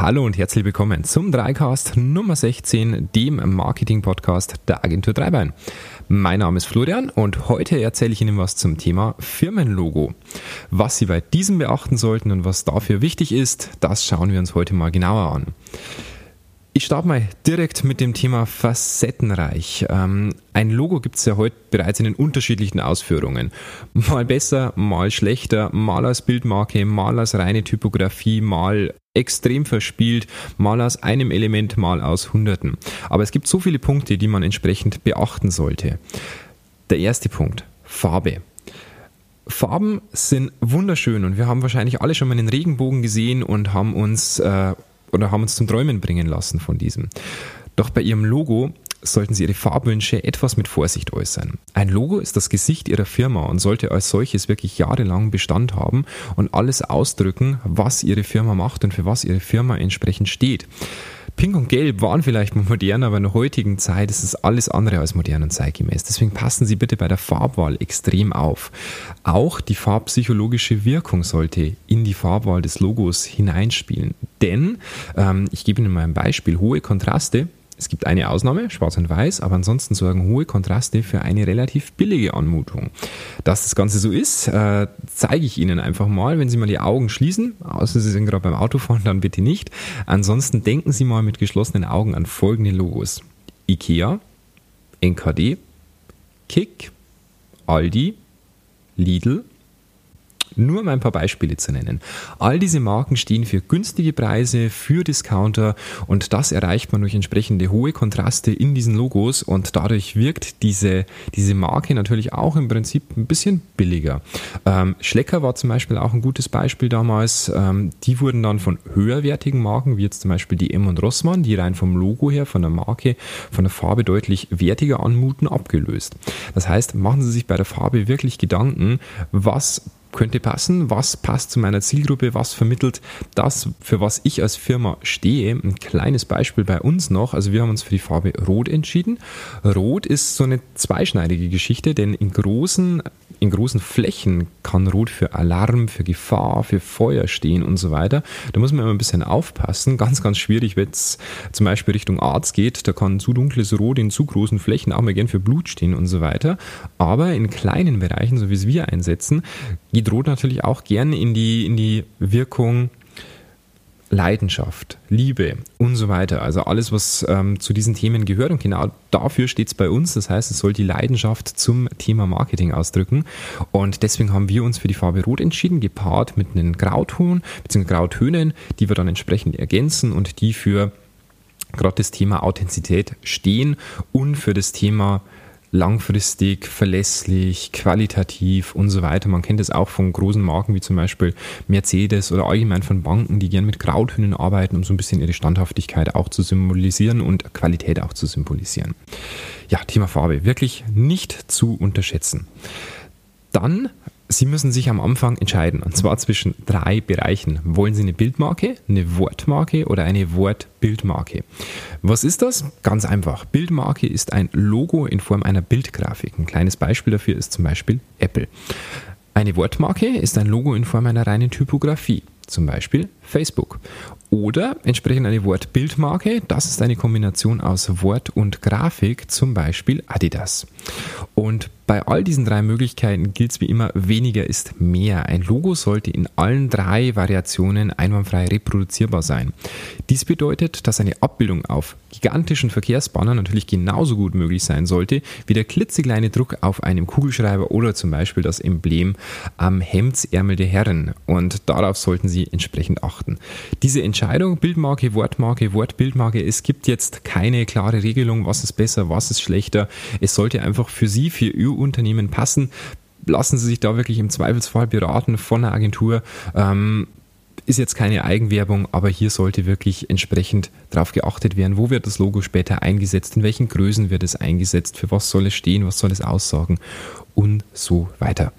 Hallo 0.00 0.24
und 0.24 0.38
herzlich 0.38 0.64
willkommen 0.64 1.02
zum 1.02 1.32
Dreicast 1.32 1.96
Nummer 1.96 2.36
16, 2.36 3.08
dem 3.16 3.56
Marketing-Podcast 3.56 4.54
der 4.68 4.84
Agentur 4.84 5.12
Dreibein. 5.12 5.52
Mein 6.06 6.38
Name 6.38 6.56
ist 6.56 6.66
Florian 6.66 7.10
und 7.10 7.48
heute 7.48 7.80
erzähle 7.80 8.12
ich 8.12 8.20
Ihnen 8.20 8.38
was 8.38 8.54
zum 8.54 8.78
Thema 8.78 9.16
Firmenlogo. 9.18 10.14
Was 10.70 10.98
Sie 10.98 11.06
bei 11.06 11.20
diesem 11.20 11.58
beachten 11.58 11.96
sollten 11.96 12.30
und 12.30 12.44
was 12.44 12.64
dafür 12.64 13.02
wichtig 13.02 13.32
ist, 13.32 13.70
das 13.80 14.06
schauen 14.06 14.30
wir 14.30 14.38
uns 14.38 14.54
heute 14.54 14.72
mal 14.72 14.92
genauer 14.92 15.32
an. 15.34 15.46
Ich 16.74 16.84
starte 16.84 17.08
mal 17.08 17.28
direkt 17.44 17.82
mit 17.82 17.98
dem 17.98 18.14
Thema 18.14 18.46
facettenreich. 18.46 19.86
Ähm, 19.88 20.32
ein 20.52 20.70
Logo 20.70 21.00
gibt 21.00 21.16
es 21.16 21.24
ja 21.24 21.36
heute 21.36 21.56
bereits 21.72 21.98
in 21.98 22.04
den 22.04 22.14
unterschiedlichen 22.14 22.78
Ausführungen. 22.78 23.50
Mal 23.94 24.24
besser, 24.24 24.72
mal 24.76 25.10
schlechter, 25.10 25.74
mal 25.74 26.06
als 26.06 26.22
Bildmarke, 26.22 26.84
mal 26.84 27.18
als 27.18 27.34
reine 27.34 27.64
Typografie, 27.64 28.40
mal 28.40 28.94
extrem 29.18 29.66
verspielt, 29.66 30.26
mal 30.56 30.80
aus 30.80 31.02
einem 31.02 31.30
Element, 31.30 31.76
mal 31.76 32.00
aus 32.00 32.32
Hunderten. 32.32 32.78
Aber 33.10 33.22
es 33.22 33.30
gibt 33.30 33.46
so 33.46 33.60
viele 33.60 33.78
Punkte, 33.78 34.16
die 34.16 34.28
man 34.28 34.42
entsprechend 34.42 35.04
beachten 35.04 35.50
sollte. 35.50 35.98
Der 36.90 36.98
erste 36.98 37.28
Punkt, 37.28 37.64
Farbe. 37.84 38.40
Farben 39.46 40.02
sind 40.12 40.52
wunderschön 40.60 41.24
und 41.24 41.36
wir 41.36 41.46
haben 41.46 41.62
wahrscheinlich 41.62 42.00
alle 42.02 42.14
schon 42.14 42.28
mal 42.28 42.38
einen 42.38 42.48
Regenbogen 42.48 43.02
gesehen 43.02 43.42
und 43.42 43.72
haben 43.72 43.94
uns 43.94 44.38
äh, 44.38 44.74
oder 45.10 45.30
haben 45.30 45.42
uns 45.42 45.56
zum 45.56 45.66
Träumen 45.66 46.00
bringen 46.00 46.26
lassen 46.26 46.60
von 46.60 46.78
diesem. 46.78 47.08
Doch 47.76 47.90
bei 47.90 48.02
ihrem 48.02 48.24
Logo 48.24 48.72
sollten 49.02 49.34
Sie 49.34 49.44
Ihre 49.44 49.54
Farbwünsche 49.54 50.22
etwas 50.24 50.56
mit 50.56 50.68
Vorsicht 50.68 51.12
äußern. 51.12 51.58
Ein 51.74 51.88
Logo 51.88 52.18
ist 52.18 52.36
das 52.36 52.50
Gesicht 52.50 52.88
Ihrer 52.88 53.04
Firma 53.04 53.46
und 53.46 53.58
sollte 53.58 53.90
als 53.90 54.10
solches 54.10 54.48
wirklich 54.48 54.78
jahrelang 54.78 55.30
Bestand 55.30 55.74
haben 55.74 56.04
und 56.36 56.54
alles 56.54 56.82
ausdrücken, 56.82 57.60
was 57.64 58.02
Ihre 58.02 58.24
Firma 58.24 58.54
macht 58.54 58.84
und 58.84 58.94
für 58.94 59.04
was 59.04 59.24
Ihre 59.24 59.40
Firma 59.40 59.76
entsprechend 59.76 60.28
steht. 60.28 60.66
Pink 61.38 61.54
und 61.54 61.68
Gelb 61.68 62.02
waren 62.02 62.24
vielleicht 62.24 62.56
modern, 62.56 63.04
aber 63.04 63.18
in 63.18 63.22
der 63.22 63.32
heutigen 63.32 63.78
Zeit 63.78 64.10
ist 64.10 64.24
es 64.24 64.34
alles 64.34 64.68
andere 64.68 64.98
als 64.98 65.14
modern 65.14 65.44
und 65.44 65.52
zeitgemäß. 65.52 66.02
Deswegen 66.02 66.32
passen 66.32 66.66
Sie 66.66 66.74
bitte 66.74 66.96
bei 66.96 67.06
der 67.06 67.16
Farbwahl 67.16 67.76
extrem 67.78 68.32
auf. 68.32 68.72
Auch 69.22 69.60
die 69.60 69.76
farbpsychologische 69.76 70.84
Wirkung 70.84 71.22
sollte 71.22 71.76
in 71.86 72.02
die 72.02 72.14
Farbwahl 72.14 72.60
des 72.60 72.80
Logos 72.80 73.24
hineinspielen. 73.24 74.14
Denn, 74.42 74.78
ähm, 75.16 75.44
ich 75.52 75.64
gebe 75.64 75.80
Ihnen 75.80 75.92
mal 75.92 76.02
ein 76.02 76.12
Beispiel, 76.12 76.58
hohe 76.58 76.80
Kontraste 76.80 77.46
es 77.78 77.88
gibt 77.88 78.06
eine 78.06 78.28
Ausnahme, 78.28 78.70
schwarz 78.70 78.96
und 78.96 79.08
weiß, 79.08 79.40
aber 79.40 79.54
ansonsten 79.54 79.94
sorgen 79.94 80.28
hohe 80.28 80.44
Kontraste 80.44 81.04
für 81.04 81.22
eine 81.22 81.46
relativ 81.46 81.92
billige 81.92 82.34
Anmutung. 82.34 82.90
Dass 83.44 83.62
das 83.62 83.76
Ganze 83.76 84.00
so 84.00 84.10
ist, 84.10 84.48
äh, 84.48 84.88
zeige 85.06 85.46
ich 85.46 85.58
Ihnen 85.58 85.78
einfach 85.78 86.08
mal, 86.08 86.38
wenn 86.38 86.48
Sie 86.48 86.56
mal 86.56 86.66
die 86.66 86.80
Augen 86.80 87.08
schließen, 87.08 87.54
außer 87.62 88.00
Sie 88.00 88.10
sind 88.10 88.26
gerade 88.26 88.42
beim 88.42 88.54
Autofahren, 88.54 89.04
dann 89.04 89.20
bitte 89.20 89.42
nicht. 89.42 89.70
Ansonsten 90.06 90.64
denken 90.64 90.90
Sie 90.90 91.04
mal 91.04 91.22
mit 91.22 91.38
geschlossenen 91.38 91.84
Augen 91.84 92.16
an 92.16 92.26
folgende 92.26 92.72
Logos. 92.72 93.22
IKEA, 93.68 94.18
NKD, 95.00 95.58
Kick, 96.48 96.90
Aldi, 97.66 98.14
Lidl, 98.96 99.44
nur 100.58 100.80
um 100.80 100.88
ein 100.88 101.00
paar 101.00 101.12
Beispiele 101.12 101.56
zu 101.56 101.72
nennen. 101.72 102.00
All 102.38 102.58
diese 102.58 102.80
Marken 102.80 103.16
stehen 103.16 103.44
für 103.44 103.60
günstige 103.60 104.12
Preise, 104.12 104.70
für 104.70 105.04
Discounter 105.04 105.74
und 106.06 106.32
das 106.32 106.52
erreicht 106.52 106.92
man 106.92 107.00
durch 107.00 107.14
entsprechende 107.14 107.68
hohe 107.70 107.92
Kontraste 107.92 108.52
in 108.52 108.74
diesen 108.74 108.94
Logos 108.94 109.42
und 109.42 109.76
dadurch 109.76 110.16
wirkt 110.16 110.62
diese, 110.62 111.06
diese 111.34 111.54
Marke 111.54 111.94
natürlich 111.94 112.32
auch 112.32 112.56
im 112.56 112.68
Prinzip 112.68 113.16
ein 113.16 113.26
bisschen 113.26 113.62
billiger. 113.76 114.20
Ähm, 114.66 114.96
Schlecker 115.00 115.42
war 115.42 115.54
zum 115.54 115.68
Beispiel 115.68 115.98
auch 115.98 116.12
ein 116.12 116.22
gutes 116.22 116.48
Beispiel 116.48 116.88
damals. 116.88 117.50
Ähm, 117.54 117.90
die 118.04 118.20
wurden 118.20 118.42
dann 118.42 118.58
von 118.58 118.78
höherwertigen 118.94 119.62
Marken, 119.62 119.96
wie 119.96 120.02
jetzt 120.02 120.22
zum 120.22 120.30
Beispiel 120.30 120.58
die 120.58 120.72
M 120.72 120.86
und 120.86 121.02
Rossmann, 121.02 121.42
die 121.42 121.54
rein 121.54 121.74
vom 121.74 121.96
Logo 121.96 122.30
her, 122.30 122.46
von 122.46 122.62
der 122.62 122.70
Marke, 122.70 123.16
von 123.50 123.64
der 123.64 123.70
Farbe 123.70 124.04
deutlich 124.04 124.48
wertiger 124.50 125.00
anmuten, 125.00 125.48
abgelöst. 125.48 126.16
Das 126.54 126.68
heißt, 126.68 126.94
machen 126.94 127.22
Sie 127.22 127.30
sich 127.30 127.46
bei 127.46 127.56
der 127.56 127.64
Farbe 127.64 128.08
wirklich 128.08 128.38
Gedanken, 128.38 129.00
was 129.32 129.82
könnte 130.18 130.40
passen, 130.40 130.90
was 130.90 131.16
passt 131.16 131.52
zu 131.52 131.60
meiner 131.60 131.80
Zielgruppe, 131.80 132.34
was 132.34 132.52
vermittelt 132.52 133.00
das, 133.36 133.68
für 133.80 134.00
was 134.00 134.20
ich 134.24 134.42
als 134.42 134.56
Firma 134.56 134.96
stehe. 135.04 135.52
Ein 135.52 135.76
kleines 135.76 136.24
Beispiel 136.24 136.64
bei 136.64 136.80
uns 136.80 137.08
noch, 137.08 137.34
also 137.34 137.52
wir 137.52 137.62
haben 137.62 137.70
uns 137.70 137.84
für 137.84 137.90
die 137.90 138.00
Farbe 138.00 138.32
Rot 138.44 138.68
entschieden. 138.68 139.20
Rot 139.64 140.06
ist 140.06 140.34
so 140.34 140.42
eine 140.42 140.58
zweischneidige 140.74 141.48
Geschichte, 141.48 141.94
denn 141.94 142.14
in 142.14 142.32
großen 142.32 143.00
in 143.40 143.50
großen 143.50 143.80
Flächen 143.80 144.48
kann 144.62 144.88
Rot 144.88 145.10
für 145.10 145.34
Alarm, 145.34 145.88
für 145.88 146.02
Gefahr, 146.02 146.64
für 146.64 146.80
Feuer 146.80 147.28
stehen 147.28 147.62
und 147.62 147.76
so 147.76 147.90
weiter. 147.90 148.22
Da 148.52 148.60
muss 148.60 148.72
man 148.72 148.82
immer 148.82 148.90
ein 148.90 148.98
bisschen 148.98 149.22
aufpassen. 149.22 149.96
Ganz, 149.96 150.22
ganz 150.22 150.38
schwierig, 150.38 150.76
wenn 150.76 150.90
es 150.90 151.18
zum 151.52 151.64
Beispiel 151.64 151.92
Richtung 151.92 152.18
Arzt 152.20 152.54
geht. 152.54 152.88
Da 152.88 152.92
kann 152.92 153.20
zu 153.20 153.32
dunkles 153.32 153.78
Rot 153.78 153.98
in 153.98 154.10
zu 154.10 154.24
großen 154.24 154.58
Flächen 154.58 154.92
auch 154.92 155.02
mal 155.02 155.14
gern 155.14 155.28
für 155.28 155.38
Blut 155.38 155.68
stehen 155.68 155.94
und 155.94 156.06
so 156.06 156.20
weiter. 156.20 156.58
Aber 156.98 157.32
in 157.32 157.48
kleinen 157.48 158.00
Bereichen, 158.00 158.38
so 158.38 158.50
wie 158.50 158.54
es 158.54 158.66
wir 158.66 158.88
einsetzen, 158.88 159.42
geht 159.92 160.07
Rot 160.08 160.26
natürlich 160.26 160.64
auch 160.64 160.84
gerne 160.84 161.18
in 161.18 161.34
die, 161.34 161.66
in 161.66 161.76
die 161.76 162.04
Wirkung 162.18 162.90
Leidenschaft, 164.10 164.98
Liebe 165.10 165.58
und 165.76 165.96
so 165.96 166.08
weiter. 166.08 166.40
Also 166.40 166.62
alles, 166.62 166.92
was 166.92 167.26
ähm, 167.28 167.60
zu 167.60 167.72
diesen 167.72 167.94
Themen 167.94 168.24
gehört 168.24 168.50
und 168.50 168.60
genau 168.60 168.90
dafür 169.10 169.48
steht 169.48 169.68
es 169.68 169.74
bei 169.74 169.90
uns. 169.90 170.14
Das 170.14 170.30
heißt, 170.30 170.50
es 170.50 170.58
soll 170.58 170.72
die 170.72 170.82
Leidenschaft 170.82 171.48
zum 171.48 171.88
Thema 171.98 172.26
Marketing 172.26 172.72
ausdrücken. 172.72 173.24
Und 173.70 174.02
deswegen 174.02 174.32
haben 174.32 174.48
wir 174.48 174.64
uns 174.64 174.78
für 174.78 174.88
die 174.88 174.94
Farbe 174.94 175.24
Rot 175.24 175.40
entschieden, 175.40 175.80
gepaart 175.80 176.36
mit 176.36 176.48
einem 176.54 176.72
Grauton 176.72 177.42
bzw. 177.64 177.84
Grautönen, 177.84 178.54
die 178.78 178.88
wir 178.88 178.94
dann 178.94 179.08
entsprechend 179.08 179.56
ergänzen 179.56 180.12
und 180.12 180.40
die 180.40 180.54
für 180.54 180.92
gerade 181.76 181.96
das 181.96 182.10
Thema 182.10 182.42
Authentizität 182.42 183.14
stehen 183.22 183.76
und 184.12 184.36
für 184.36 184.54
das 184.54 184.72
Thema 184.72 185.20
langfristig, 185.70 186.66
verlässlich, 186.66 187.72
qualitativ 187.72 188.74
und 188.74 188.90
so 188.90 189.02
weiter. 189.02 189.28
Man 189.28 189.42
kennt 189.42 189.60
es 189.60 189.70
auch 189.70 189.88
von 189.88 190.12
großen 190.12 190.40
Marken 190.40 190.74
wie 190.74 190.80
zum 190.80 190.96
Beispiel 190.96 191.34
Mercedes 191.66 192.32
oder 192.32 192.46
allgemein 192.46 192.82
von 192.82 193.02
Banken, 193.02 193.38
die 193.38 193.48
gern 193.48 193.66
mit 193.66 193.78
Grautönen 193.78 194.34
arbeiten, 194.34 194.76
um 194.76 194.84
so 194.84 194.94
ein 194.94 194.96
bisschen 194.96 195.20
ihre 195.20 195.32
Standhaftigkeit 195.32 196.14
auch 196.14 196.28
zu 196.28 196.42
symbolisieren 196.42 197.20
und 197.20 197.52
Qualität 197.52 198.00
auch 198.00 198.12
zu 198.12 198.26
symbolisieren. 198.26 198.94
Ja, 199.68 199.78
Thema 199.84 200.08
Farbe, 200.08 200.44
wirklich 200.44 200.84
nicht 200.94 201.50
zu 201.50 201.74
unterschätzen. 201.74 202.46
Dann 203.52 203.90
Sie 204.30 204.44
müssen 204.44 204.72
sich 204.72 204.90
am 204.90 205.00
Anfang 205.00 205.38
entscheiden, 205.38 205.82
und 205.82 205.96
zwar 205.96 206.18
zwischen 206.18 206.54
drei 206.66 207.00
Bereichen. 207.00 207.60
Wollen 207.64 207.94
Sie 207.94 208.02
eine 208.02 208.12
Bildmarke, 208.12 208.74
eine 208.86 209.16
Wortmarke 209.16 209.86
oder 209.86 210.04
eine 210.04 210.34
Wortbildmarke? 210.34 211.44
Was 212.02 212.24
ist 212.24 212.42
das? 212.42 212.64
Ganz 212.82 213.06
einfach. 213.06 213.46
Bildmarke 213.46 214.06
ist 214.06 214.34
ein 214.34 214.50
Logo 214.52 215.06
in 215.06 215.20
Form 215.20 215.42
einer 215.42 215.62
Bildgrafik. 215.62 216.38
Ein 216.38 216.44
kleines 216.44 216.76
Beispiel 216.76 217.12
dafür 217.12 217.36
ist 217.36 217.52
zum 217.52 217.64
Beispiel 217.64 218.00
Apple. 218.18 218.48
Eine 219.32 219.56
Wortmarke 219.56 220.06
ist 220.06 220.36
ein 220.36 220.46
Logo 220.46 220.74
in 220.74 220.84
Form 220.84 221.06
einer 221.06 221.26
reinen 221.26 221.48
Typografie, 221.48 222.22
zum 222.46 222.66
Beispiel 222.66 223.08
Facebook. 223.22 223.80
Oder 224.30 224.76
entsprechend 224.84 225.26
eine 225.26 225.44
Wortbildmarke, 225.44 226.42
das 226.46 226.66
ist 226.66 226.82
eine 226.82 226.96
Kombination 226.96 227.62
aus 227.62 228.02
Wort 228.02 228.28
und 228.30 228.60
Grafik, 228.60 229.30
zum 229.30 229.54
Beispiel 229.54 230.02
Adidas. 230.06 230.66
Und 231.34 231.70
bei 231.88 232.06
all 232.06 232.22
diesen 232.22 232.44
drei 232.44 232.60
Möglichkeiten 232.60 233.32
gilt 233.32 233.52
es 233.52 233.60
wie 233.62 233.64
immer, 233.64 233.90
weniger 233.94 234.46
ist 234.46 234.78
mehr. 234.78 235.24
Ein 235.24 235.40
Logo 235.40 235.74
sollte 235.74 236.10
in 236.10 236.28
allen 236.36 236.68
drei 236.68 237.16
Variationen 237.16 237.90
einwandfrei 237.90 238.46
reproduzierbar 238.46 239.22
sein. 239.22 239.54
Dies 240.10 240.26
bedeutet, 240.26 240.86
dass 240.86 241.00
eine 241.00 241.14
Abbildung 241.22 241.64
auf 241.64 241.96
gigantischen 242.10 242.68
Verkehrsbannern 242.68 243.36
natürlich 243.36 243.66
genauso 243.66 244.16
gut 244.16 244.34
möglich 244.34 244.64
sein 244.64 244.84
sollte 244.84 245.22
wie 245.46 245.54
der 245.54 245.64
klitzekleine 245.64 246.28
Druck 246.28 246.58
auf 246.60 246.82
einem 246.82 247.06
Kugelschreiber 247.06 247.70
oder 247.70 247.94
zum 247.94 248.10
Beispiel 248.10 248.42
das 248.42 248.60
Emblem 248.60 249.16
am 249.56 249.80
Hemdsärmel 249.80 250.56
der 250.56 250.66
Herren. 250.66 251.14
Und 251.24 251.68
darauf 251.70 251.96
sollten 251.96 252.28
Sie 252.28 252.48
entsprechend 252.52 253.02
achten. 253.02 253.38
Diese 253.82 254.02
Entscheidung, 254.02 254.58
Bildmarke, 254.58 255.14
Wortmarke, 255.14 255.72
Wortbildmarke, 255.72 256.44
es 256.44 256.62
gibt 256.62 256.86
jetzt 256.86 257.24
keine 257.24 257.64
klare 257.64 258.02
Regelung, 258.02 258.44
was 258.44 258.62
ist 258.62 258.74
besser, 258.74 259.08
was 259.08 259.30
ist 259.30 259.40
schlechter. 259.40 259.88
Es 260.20 260.34
sollte 260.34 260.60
einfach 260.60 260.90
für 260.90 261.08
Sie, 261.08 261.30
für 261.30 261.46
Ihr 261.46 261.77
Unternehmen 261.78 262.28
passen. 262.28 262.70
Lassen 263.26 263.58
Sie 263.58 263.66
sich 263.66 263.80
da 263.80 263.96
wirklich 263.96 264.18
im 264.18 264.30
Zweifelsfall 264.30 264.86
beraten 264.86 265.38
von 265.38 265.64
einer 265.64 265.74
Agentur. 265.74 266.22
Ähm, 266.54 267.08
ist 267.66 267.78
jetzt 267.78 267.94
keine 267.94 268.24
Eigenwerbung, 268.24 268.88
aber 268.92 269.10
hier 269.10 269.28
sollte 269.28 269.66
wirklich 269.66 270.08
entsprechend 270.08 270.70
darauf 270.90 271.12
geachtet 271.12 271.56
werden, 271.56 271.76
wo 271.76 271.90
wird 271.90 272.06
das 272.06 272.18
Logo 272.18 272.40
später 272.40 272.82
eingesetzt, 272.82 273.36
in 273.36 273.42
welchen 273.42 273.68
Größen 273.68 274.08
wird 274.08 274.22
es 274.22 274.36
eingesetzt, 274.36 274.96
für 274.96 275.10
was 275.10 275.28
soll 275.28 275.46
es 275.46 275.54
stehen, 275.54 275.84
was 275.84 275.98
soll 275.98 276.10
es 276.10 276.22
aussagen 276.22 276.78
und 277.34 277.64
so 277.74 278.08
weiter. 278.18 278.52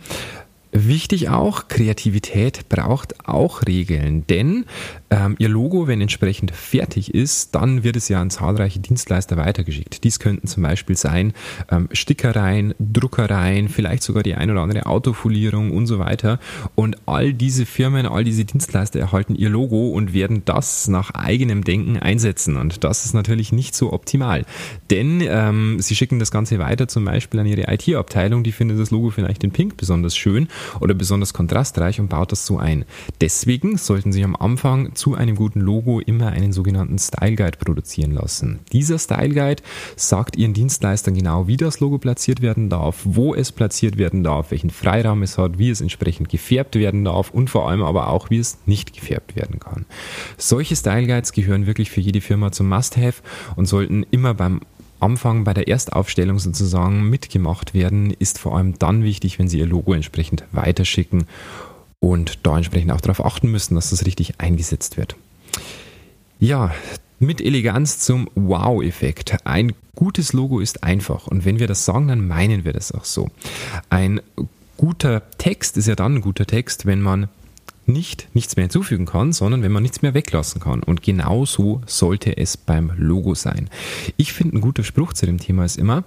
Wichtig 0.72 1.30
auch, 1.30 1.68
Kreativität 1.68 2.70
braucht 2.70 3.28
auch 3.28 3.66
Regeln, 3.66 4.28
denn 4.28 4.66
ähm, 5.10 5.36
Ihr 5.40 5.50
Logo, 5.50 5.88
wenn 5.88 6.00
entsprechend 6.00 6.52
fertig 6.52 7.16
ist, 7.16 7.56
dann 7.56 7.84
wird 7.84 7.96
es 7.96 8.08
ja 8.08 8.22
an 8.22 8.30
zahlreiche 8.30 8.80
Dienstleister 8.80 9.36
weitergeschickt. 9.36 10.04
Dies 10.04 10.20
könnten 10.20 10.46
zum 10.46 10.62
Beispiel 10.62 10.96
sein 10.96 11.34
ähm, 11.72 11.90
Stickereien, 11.92 12.76
Druckereien, 12.78 13.68
vielleicht 13.68 14.04
sogar 14.04 14.22
die 14.22 14.36
ein 14.36 14.52
oder 14.52 14.62
andere 14.62 14.86
Autofolierung 14.86 15.72
und 15.72 15.88
so 15.88 15.98
weiter. 15.98 16.40
Und 16.76 16.98
all 17.08 17.34
diese 17.34 17.66
Firmen, 17.66 18.06
all 18.06 18.24
diese 18.24 18.46
Dienstleister 18.46 19.00
erhalten 19.00 19.34
ihr 19.34 19.50
Logo 19.50 19.90
und 19.90 20.14
werden 20.14 20.44
das 20.46 20.88
nach 20.88 21.10
eigenem 21.16 21.64
Denken 21.64 21.98
einsetzen. 21.98 22.58
Und 22.58 22.84
das 22.84 23.06
ist 23.06 23.16
natürlich 23.16 23.52
nicht 23.52 23.74
so 23.74 23.92
optimal, 23.92 24.46
denn 24.92 25.24
ähm, 25.26 25.80
sie 25.80 25.96
schicken 25.96 26.20
das 26.20 26.30
Ganze 26.30 26.60
weiter 26.60 26.88
zum 26.88 27.06
Beispiel 27.06 27.40
an 27.40 27.48
ihre 27.48 27.74
IT-Abteilung, 27.74 28.44
die 28.44 28.52
findet 28.52 28.80
das 28.80 28.92
Logo 28.92 29.10
vielleicht 29.10 29.44
in 29.44 29.50
Pink 29.50 29.76
besonders 29.76 30.16
schön 30.16 30.48
oder 30.80 30.94
besonders 30.94 31.34
kontrastreich 31.34 32.00
und 32.00 32.10
baut 32.10 32.32
das 32.32 32.46
so 32.46 32.58
ein. 32.58 32.86
Deswegen 33.22 33.78
sollten 33.78 34.12
Sie 34.12 34.24
am 34.24 34.36
Anfang 34.36 34.96
zu 34.96 35.16
einem 35.16 35.36
guten 35.36 35.62
Logo 35.62 36.00
immer 36.00 36.28
einen 36.28 36.54
sogenannten 36.54 36.98
Style 36.98 37.36
Guide 37.36 37.58
produzieren 37.58 38.12
lassen. 38.12 38.60
Dieser 38.72 39.00
Style 39.00 39.34
Guide 39.34 39.64
sagt 39.96 40.36
Ihren 40.38 40.54
Dienstleistern 40.54 41.14
genau, 41.14 41.48
wie 41.48 41.58
das 41.58 41.80
Logo 41.80 41.98
platziert 41.98 42.42
werden 42.42 42.70
darf, 42.70 43.02
wo 43.04 43.34
es 43.34 43.52
platziert 43.52 43.98
werden 43.98 44.24
darf, 44.24 44.52
welchen 44.52 44.70
Freiraum 44.70 45.24
es 45.24 45.38
hat, 45.38 45.58
wie 45.58 45.70
es 45.70 45.82
entsprechend 45.82 46.30
gefärbt 46.30 46.76
werden 46.76 47.06
darf 47.06 47.32
und 47.32 47.50
vor 47.50 47.70
allem 47.70 47.84
aber 47.84 48.10
auch, 48.10 48.30
wie 48.30 48.38
es 48.38 48.58
nicht 48.66 48.94
gefärbt 48.94 49.36
werden 49.36 49.60
kann. 49.60 49.86
Solche 50.38 50.76
Style 50.76 51.08
Guides 51.08 51.32
gehören 51.32 51.66
wirklich 51.66 51.92
für 51.92 52.02
jede 52.02 52.22
Firma 52.22 52.52
zum 52.52 52.70
Must-Have 52.70 53.22
und 53.56 53.66
sollten 53.66 54.06
immer 54.12 54.34
beim 54.34 54.62
Anfang 55.00 55.44
bei 55.44 55.54
der 55.54 55.68
Erstaufstellung 55.68 56.40
sozusagen 56.40 57.10
mitgemacht 57.10 57.74
werden, 57.74 58.12
ist 58.12 58.40
vor 58.40 58.56
allem 58.56 58.78
dann 58.80 59.04
wichtig, 59.04 59.40
wenn 59.40 59.48
Sie 59.48 59.60
Ihr 59.60 59.66
Logo 59.66 59.94
entsprechend 59.94 60.44
weiterschicken 60.52 61.26
und 62.00 62.46
da 62.46 62.58
entsprechend 62.58 62.92
auch 62.92 63.02
darauf 63.02 63.26
achten 63.26 63.52
müssen, 63.52 63.76
dass 63.76 63.90
das 63.90 64.06
richtig 64.06 64.40
eingesetzt 64.40 64.98
wird. 64.98 65.16
Ja, 66.40 66.74
mit 67.20 67.42
Eleganz 67.42 68.00
zum 68.00 68.30
Wow-Effekt. 68.36 69.46
Ein 69.46 69.74
gutes 69.96 70.34
Logo 70.34 70.60
ist 70.60 70.84
einfach 70.84 71.28
und 71.28 71.44
wenn 71.46 71.60
wir 71.60 71.68
das 71.68 71.84
sagen, 71.86 72.08
dann 72.08 72.28
meinen 72.28 72.64
wir 72.64 72.74
das 72.74 72.94
auch 72.94 73.06
so. 73.06 73.30
Ein 73.90 74.22
guter 74.78 75.30
Text 75.38 75.76
ist 75.76 75.88
ja 75.88 75.96
dann 75.96 76.16
ein 76.16 76.22
guter 76.22 76.46
Text, 76.46 76.86
wenn 76.86 77.02
man 77.02 77.28
nicht 77.90 78.30
nichts 78.34 78.56
mehr 78.56 78.64
hinzufügen 78.64 79.06
kann, 79.06 79.34
sondern 79.34 79.62
wenn 79.62 79.72
man 79.72 79.84
nichts 79.84 80.02
mehr 80.02 80.14
weglassen 80.14 80.62
kann. 80.62 80.82
Und 80.84 81.04
genau 81.04 81.46
so 81.46 81.82
sollte 81.86 82.38
es 82.38 82.56
beim 82.56 82.92
Logo 82.96 83.36
sein. 83.36 83.70
Ich 84.18 84.34
finde, 84.34 84.58
ein 84.58 84.62
guter 84.62 84.84
Spruch 84.84 85.14
zu 85.14 85.26
dem 85.26 85.40
Thema 85.40 85.66
ist 85.66 85.78
immer, 85.78 86.04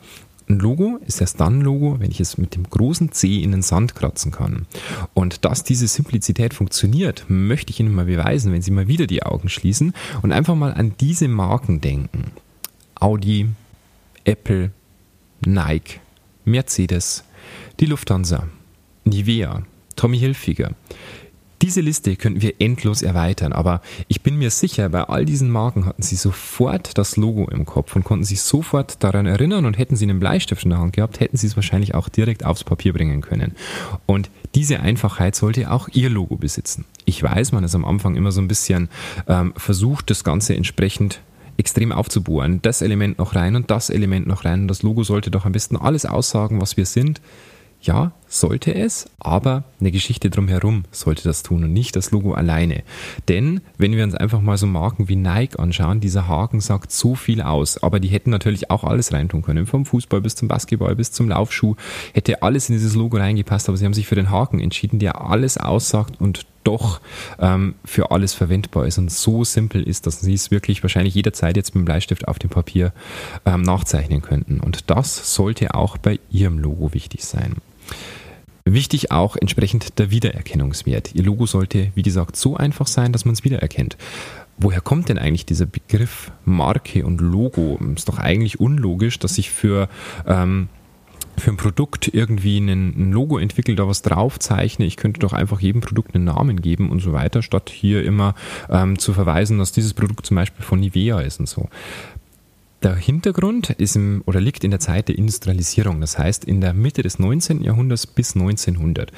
ein 0.49 0.59
Logo 0.59 0.99
ist 1.07 1.21
erst 1.21 1.41
dann 1.41 1.59
ein 1.59 1.63
Logo, 1.63 2.01
wenn 2.01 2.11
ich 2.11 2.21
es 2.21 2.37
mit 2.37 2.55
dem 2.55 2.69
großen 2.69 3.13
C 3.13 3.43
in 3.43 3.53
den 3.53 3.63
Sand 3.63 3.95
kratzen 3.95 4.33
kann. 4.33 4.67
Und 5.15 5.45
dass 5.45 5.65
diese 5.65 5.87
Simplizität 5.87 6.53
funktioniert, 6.55 7.25
möchte 7.29 7.71
ich 7.71 7.81
Ihnen 7.81 7.95
mal 7.95 8.07
beweisen, 8.07 8.53
wenn 8.53 8.63
Sie 8.63 8.71
mal 8.71 8.89
wieder 8.89 9.07
die 9.07 9.23
Augen 9.23 9.49
schließen 9.49 9.95
und 10.23 10.33
einfach 10.33 10.55
mal 10.55 10.75
an 10.75 10.95
diese 11.01 11.29
Marken 11.29 11.81
denken. 11.81 12.33
Audi, 12.97 13.49
Apple, 14.25 14.71
Nike, 15.45 16.01
Mercedes, 16.45 17.25
die 17.81 17.87
Lufthansa, 17.87 18.47
Nivea, 19.05 19.63
Tommy 19.97 20.19
Hilfiger. 20.19 20.73
Diese 21.63 21.81
Liste 21.81 22.17
könnten 22.17 22.43
wir 22.43 22.55
endlos 22.59 23.03
erweitern, 23.03 23.53
aber 23.53 23.83
ich 24.09 24.23
bin 24.23 24.37
mir 24.37 24.51
sicher, 24.51 24.89
bei 24.89 25.05
all 25.05 25.25
diesen 25.25 25.49
Marken 25.49 25.87
hatten 25.87 26.03
sie 26.03 26.17
sofort 26.17 26.99
das 26.99 27.17
Logo 27.17 27.49
im 27.49 27.67
Kopf 27.67 27.95
und 27.95 28.03
konnten 28.03 28.25
sich 28.25 28.43
sofort 28.43 29.03
daran 29.05 29.27
erinnern 29.27 29.65
und 29.65 29.79
hätten 29.79 29.95
sie 29.95 30.05
einen 30.05 30.19
Bleistift 30.19 30.65
in 30.65 30.71
der 30.71 30.81
Hand 30.81 30.95
gehabt, 30.95 31.21
hätten 31.21 31.37
sie 31.37 31.47
es 31.47 31.55
wahrscheinlich 31.55 31.95
auch 31.95 32.09
direkt 32.09 32.45
aufs 32.45 32.65
Papier 32.65 32.93
bringen 32.93 33.21
können. 33.21 33.55
Und 34.07 34.29
diese 34.57 34.81
Einfachheit 34.81 35.37
sollte 35.37 35.71
auch 35.71 35.89
ihr 35.93 36.11
Logo 36.11 36.35
besitzen. 36.35 36.85
Ich 37.05 37.23
weiß, 37.23 37.53
man 37.53 37.63
ist 37.63 37.77
am 37.77 37.85
Anfang 37.85 38.17
immer 38.17 38.33
so 38.33 38.41
ein 38.41 38.49
bisschen 38.49 38.89
ähm, 39.29 39.53
versucht, 39.57 40.11
das 40.11 40.25
Ganze 40.25 40.57
entsprechend 40.57 41.21
extrem 41.59 41.93
aufzubohren. 41.93 42.61
Das 42.63 42.83
Element 42.83 43.19
noch 43.19 43.37
rein 43.37 43.55
und 43.55 43.71
das 43.71 43.89
Element 43.89 44.27
noch 44.27 44.45
rein. 44.45 44.63
Und 44.63 44.69
das 44.69 44.83
Logo 44.83 45.05
sollte 45.05 45.31
doch 45.31 45.45
am 45.45 45.53
besten 45.53 45.77
alles 45.77 46.07
aussagen, 46.07 46.61
was 46.61 46.77
wir 46.77 46.87
sind. 46.87 47.21
Ja, 47.83 48.13
sollte 48.29 48.73
es, 48.73 49.07
aber 49.19 49.65
eine 49.81 49.91
Geschichte 49.91 50.31
drumherum 50.31 50.85
sollte 50.93 51.25
das 51.25 51.43
tun 51.43 51.65
und 51.65 51.73
nicht 51.73 51.97
das 51.97 52.13
Logo 52.13 52.33
alleine. 52.33 52.85
Denn 53.29 53.61
wenn 53.77 53.97
wir 53.97 54.05
uns 54.05 54.15
einfach 54.15 54.41
mal 54.41 54.57
so 54.57 54.69
Marken 54.69 55.09
wie 55.09 55.17
Nike 55.17 55.59
anschauen, 55.59 56.01
dieser 56.01 56.29
Haken 56.29 56.61
sagt 56.61 56.93
so 56.93 57.17
viel 57.17 57.43
aus, 57.43 57.83
aber 57.83 57.99
die 57.99 58.09
hätten 58.09 58.31
natürlich 58.31 58.71
auch 58.71 58.85
alles 58.85 59.13
reintun 59.13 59.43
können, 59.43 59.67
vom 59.67 59.85
Fußball 59.85 60.21
bis 60.21 60.37
zum 60.37 60.47
Basketball 60.47 60.95
bis 60.95 61.11
zum 61.11 61.29
Laufschuh, 61.29 61.75
hätte 62.15 62.43
alles 62.43 62.69
in 62.69 62.77
dieses 62.77 62.95
Logo 62.95 63.17
reingepasst, 63.17 63.69
aber 63.69 63.77
sie 63.77 63.85
haben 63.85 63.95
sich 63.95 64.07
für 64.07 64.15
den 64.15 64.31
Haken 64.31 64.61
entschieden, 64.61 65.01
der 65.01 65.21
alles 65.21 65.59
aussagt 65.59 66.21
und 66.21 66.47
doch 66.65 67.01
ähm, 67.41 67.75
für 67.85 68.13
alles 68.13 68.35
verwendbar 68.35 68.87
ist 68.87 68.97
und 68.97 69.11
so 69.11 69.43
simpel 69.43 69.83
ist, 69.83 70.07
dass 70.07 70.21
Sie 70.21 70.33
es 70.33 70.53
wirklich 70.53 70.85
wahrscheinlich 70.85 71.15
jederzeit 71.15 71.57
jetzt 71.57 71.75
mit 71.75 71.83
dem 71.83 71.87
Bleistift 71.87 72.29
auf 72.29 72.39
dem 72.39 72.51
Papier 72.51 72.93
ähm, 73.45 73.63
nachzeichnen 73.63 74.23
könnten. 74.23 74.61
Und 74.61 74.89
das 74.89 75.35
sollte 75.35 75.75
auch 75.75 75.99
bei 75.99 76.21
Ihrem 76.31 76.61
Logo 76.61 76.95
wichtig 76.95 77.25
sein. 77.25 77.57
Wichtig 78.65 79.11
auch 79.11 79.37
entsprechend 79.37 79.99
der 79.99 80.11
Wiedererkennungswert. 80.11 81.15
Ihr 81.15 81.25
Logo 81.25 81.47
sollte, 81.47 81.91
wie 81.95 82.03
gesagt, 82.03 82.37
so 82.37 82.57
einfach 82.57 82.87
sein, 82.87 83.13
dass 83.13 83.25
man 83.25 83.35
es 83.35 83.45
wiedererkennt. 83.45 83.97
Woher 84.57 84.81
kommt 84.81 85.09
denn 85.09 85.19
eigentlich 85.19 85.47
dieser 85.47 85.67
Begriff 85.67 86.31
Marke 86.45 87.05
und 87.05 87.21
Logo? 87.21 87.79
Ist 87.97 88.09
doch 88.09 88.19
eigentlich 88.19 88.61
unlogisch, 88.61 89.19
dass 89.19 89.39
ich 89.39 89.51
für 89.51 89.89
ähm, 90.27 90.69
für 91.39 91.51
ein 91.51 91.57
Produkt 91.57 92.11
irgendwie 92.13 92.59
ein, 92.59 93.11
Logo 93.11 93.39
entwickle, 93.39 93.75
da 93.75 93.89
was 93.89 94.03
draufzeichne. 94.03 94.85
Ich 94.85 94.97
könnte 94.97 95.21
doch 95.21 95.33
einfach 95.33 95.61
jedem 95.61 95.81
Produkt 95.81 96.15
einen 96.15 96.25
Namen 96.25 96.61
geben 96.61 96.91
und 96.91 97.01
so 97.01 97.13
weiter, 97.13 97.43
statt 97.43 97.71
hier 97.71 98.05
immer 98.05 98.35
ähm, 98.71 98.99
zu 98.99 99.15
verweisen, 99.15 99.59
dass 99.59 99.73
dieses 99.73 99.95
Produkt 99.95 100.27
zum 100.27 100.37
Beispiel 100.37 100.65
von 100.65 100.81
Nivea 100.81 101.21
ist 101.21 101.41
und 101.41 101.49
so. 101.49 101.69
Der 102.83 102.97
Hintergrund 102.97 103.71
ist 103.71 103.95
im, 103.95 104.25
oder 104.27 104.41
liegt 104.41 104.65
in 104.65 104.73
der 104.73 104.81
Zeit 104.81 105.07
der 105.07 105.17
Industrialisierung, 105.17 106.01
das 106.01 106.19
heißt 106.19 106.45
in 106.45 106.61
der 106.61 106.75
Mitte 106.75 107.03
des 107.03 107.21
19. 107.21 107.63
Jahrhunderts 107.63 108.09
bis 108.09 108.35
1900. 108.35 109.13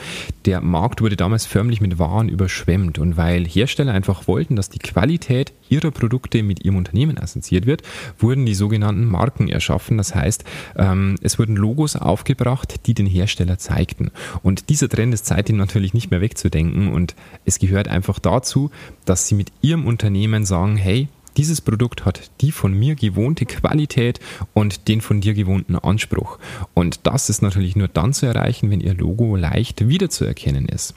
Der 0.44 0.61
Markt 0.61 1.00
wurde 1.00 1.16
damals 1.16 1.46
förmlich 1.46 1.81
mit 1.81 1.99
Waren 1.99 2.28
überschwemmt 2.28 2.99
und 2.99 3.16
weil 3.16 3.46
Hersteller 3.46 3.94
einfach 3.94 4.28
wollten, 4.28 4.55
dass 4.55 4.69
die 4.69 4.81
Qualität 4.81 5.55
ihrer 5.70 5.93
Produkte 5.93 6.43
mit 6.43 6.62
ihrem 6.62 6.76
Unternehmen 6.76 7.16
assoziiert 7.16 7.64
wird, 7.64 7.82
wurden 8.19 8.44
die 8.44 8.55
sogenannten 8.55 9.06
Marken 9.06 9.49
erschaffen. 9.49 9.96
Das 9.96 10.14
heißt, 10.14 10.44
ähm, 10.76 11.16
es 11.22 11.38
wurden 11.38 11.56
Logos 11.56 11.96
aufgebracht, 11.96 12.87
die 12.87 12.93
den 12.93 13.06
Hersteller 13.06 13.56
zeigten. 13.56 14.11
Und 14.43 14.69
dieser 14.69 14.90
Trend 14.90 15.14
ist 15.14 15.25
seitdem 15.25 15.56
natürlich 15.56 15.94
nicht 15.94 16.11
mehr 16.11 16.20
wegzudenken 16.20 16.93
und 16.93 17.14
es 17.46 17.58
gehört 17.58 17.88
einfach 17.88 18.19
dazu, 18.19 18.70
dass 19.06 19.26
sie 19.26 19.34
mit 19.34 19.52
ihrem 19.62 19.87
Unternehmen 19.87 20.44
sagen, 20.44 20.76
hey, 20.76 21.08
dieses 21.37 21.61
Produkt 21.61 22.05
hat 22.05 22.31
die 22.41 22.53
von 22.53 22.73
mir 22.73 22.95
gewohnte 22.95 23.47
Qualität 23.47 24.21
und 24.53 24.89
den 24.89 25.01
von 25.01 25.21
dir 25.21 25.35
gewohnten 25.35 25.77
Anspruch. 25.77 26.39
Und 26.75 27.07
das 27.07 27.29
ist 27.31 27.43
natürlich 27.43 27.77
nur 27.77 27.89
dann 27.89 28.13
zu 28.13 28.27
erreichen, 28.27 28.71
wenn 28.71 28.81
Ihr 28.81 28.95
Logo 28.95 29.37
leicht 29.37 29.89
wiederzuerkennen 29.89 30.67
ist. 30.67 30.95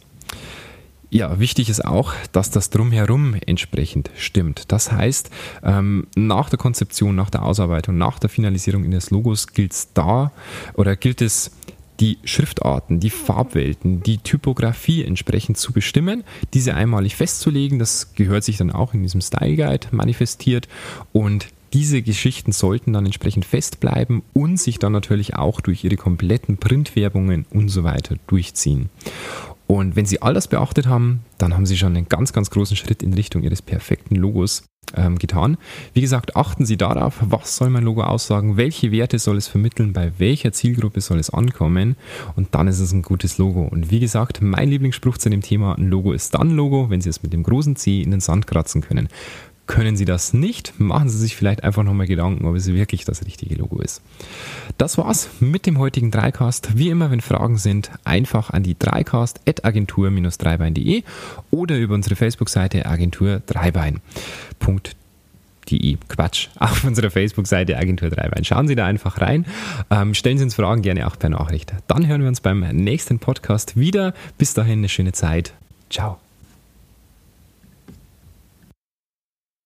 Ja, 1.09 1.39
wichtig 1.39 1.69
ist 1.69 1.85
auch, 1.85 2.13
dass 2.33 2.51
das 2.51 2.69
drumherum 2.69 3.35
entsprechend 3.45 4.11
stimmt. 4.17 4.71
Das 4.73 4.91
heißt, 4.91 5.29
ähm, 5.63 6.07
nach 6.15 6.49
der 6.49 6.59
Konzeption, 6.59 7.15
nach 7.15 7.29
der 7.29 7.43
Ausarbeitung, 7.43 7.97
nach 7.97 8.19
der 8.19 8.29
Finalisierung 8.29 8.83
in 8.83 8.91
des 8.91 9.09
Logos 9.09 9.47
gilt 9.47 9.71
es 9.71 9.93
da 9.93 10.33
oder 10.73 10.97
gilt 10.97 11.21
es 11.21 11.51
die 11.99 12.17
Schriftarten, 12.23 12.99
die 12.99 13.09
Farbwelten, 13.09 14.03
die 14.03 14.19
Typografie 14.19 15.03
entsprechend 15.03 15.57
zu 15.57 15.73
bestimmen, 15.73 16.23
diese 16.53 16.75
einmalig 16.75 17.15
festzulegen. 17.15 17.79
Das 17.79 18.13
gehört 18.13 18.43
sich 18.43 18.57
dann 18.57 18.71
auch 18.71 18.93
in 18.93 19.03
diesem 19.03 19.21
Style 19.21 19.55
Guide 19.55 19.87
manifestiert 19.91 20.67
und 21.13 21.47
diese 21.73 22.01
Geschichten 22.01 22.53
sollten 22.53 22.93
dann 22.93 23.05
entsprechend 23.05 23.45
festbleiben 23.45 24.23
und 24.33 24.57
sich 24.57 24.79
dann 24.79 24.93
natürlich 24.93 25.35
auch 25.35 25.59
durch 25.59 25.83
ihre 25.83 25.97
kompletten 25.97 26.57
Printwerbungen 26.57 27.45
und 27.49 27.69
so 27.69 27.83
weiter 27.83 28.15
durchziehen. 28.27 28.89
Und 29.67 29.97
wenn 29.97 30.05
Sie 30.05 30.21
all 30.21 30.33
das 30.33 30.47
beachtet 30.47 30.87
haben, 30.87 31.25
dann 31.37 31.53
haben 31.53 31.65
Sie 31.65 31.77
schon 31.77 31.95
einen 31.95 32.07
ganz, 32.07 32.31
ganz 32.31 32.49
großen 32.49 32.77
Schritt 32.77 33.03
in 33.03 33.13
Richtung 33.13 33.43
Ihres 33.43 33.61
perfekten 33.61 34.15
Logos 34.15 34.63
ähm, 34.95 35.17
getan. 35.19 35.57
Wie 35.93 36.01
gesagt, 36.01 36.35
achten 36.35 36.65
Sie 36.65 36.77
darauf, 36.77 37.15
was 37.21 37.57
soll 37.57 37.69
mein 37.69 37.83
Logo 37.83 38.03
aussagen, 38.03 38.57
welche 38.57 38.91
Werte 38.91 39.19
soll 39.19 39.37
es 39.37 39.47
vermitteln, 39.47 39.93
bei 39.93 40.11
welcher 40.17 40.51
Zielgruppe 40.51 41.01
soll 41.01 41.19
es 41.19 41.29
ankommen 41.29 41.95
und 42.35 42.55
dann 42.55 42.67
ist 42.67 42.79
es 42.79 42.91
ein 42.91 43.01
gutes 43.01 43.37
Logo. 43.37 43.63
Und 43.63 43.91
wie 43.91 43.99
gesagt, 43.99 44.41
mein 44.41 44.69
Lieblingsspruch 44.69 45.17
zu 45.17 45.29
dem 45.29 45.41
Thema, 45.41 45.77
ein 45.77 45.89
Logo 45.89 46.13
ist 46.13 46.33
dann 46.33 46.51
Logo, 46.51 46.89
wenn 46.89 47.01
Sie 47.01 47.09
es 47.09 47.23
mit 47.23 47.33
dem 47.33 47.43
großen 47.43 47.75
C 47.75 48.01
in 48.01 48.11
den 48.11 48.19
Sand 48.19 48.47
kratzen 48.47 48.81
können. 48.81 49.09
Können 49.67 49.95
Sie 49.97 50.05
das 50.05 50.33
nicht, 50.33 50.79
machen 50.79 51.09
Sie 51.09 51.17
sich 51.17 51.35
vielleicht 51.35 51.63
einfach 51.63 51.83
nochmal 51.83 52.07
Gedanken, 52.07 52.45
ob 52.45 52.55
es 52.55 52.67
wirklich 52.67 53.03
das 53.05 53.25
richtige 53.25 53.55
Logo 53.55 53.79
ist. 53.79 54.01
Das 54.77 54.97
war's 54.97 55.29
mit 55.39 55.65
dem 55.65 55.77
heutigen 55.77 56.09
Dreicast. 56.09 56.77
Wie 56.77 56.87
immer, 56.89 57.11
wenn 57.11 57.19
Fragen 57.21 57.57
sind, 57.57 57.91
einfach 58.03 58.49
an 58.49 58.63
die 58.63 58.79
dreicast.agentur-dreibein.de 58.79 61.03
oder 61.51 61.77
über 61.77 61.93
unsere 61.95 62.15
Facebook-Seite 62.15 62.85
agentur 62.85 63.41
dreibein.de 63.45 64.01
die 65.69 65.97
Quatsch, 66.07 66.49
auf 66.59 66.83
unserer 66.83 67.09
Facebook-Seite 67.09 67.77
Agentur 67.77 68.09
3 68.09 68.31
Wein. 68.31 68.43
Schauen 68.43 68.67
Sie 68.67 68.75
da 68.75 68.85
einfach 68.85 69.21
rein. 69.21 69.45
Ähm, 69.89 70.13
stellen 70.13 70.37
Sie 70.37 70.43
uns 70.43 70.55
Fragen 70.55 70.81
gerne 70.81 71.07
auch 71.07 71.17
per 71.17 71.29
Nachricht. 71.29 71.73
Dann 71.87 72.07
hören 72.07 72.21
wir 72.21 72.27
uns 72.27 72.41
beim 72.41 72.59
nächsten 72.59 73.19
Podcast 73.19 73.77
wieder. 73.77 74.13
Bis 74.37 74.53
dahin 74.53 74.79
eine 74.79 74.89
schöne 74.89 75.11
Zeit. 75.11 75.53
Ciao. 75.89 76.19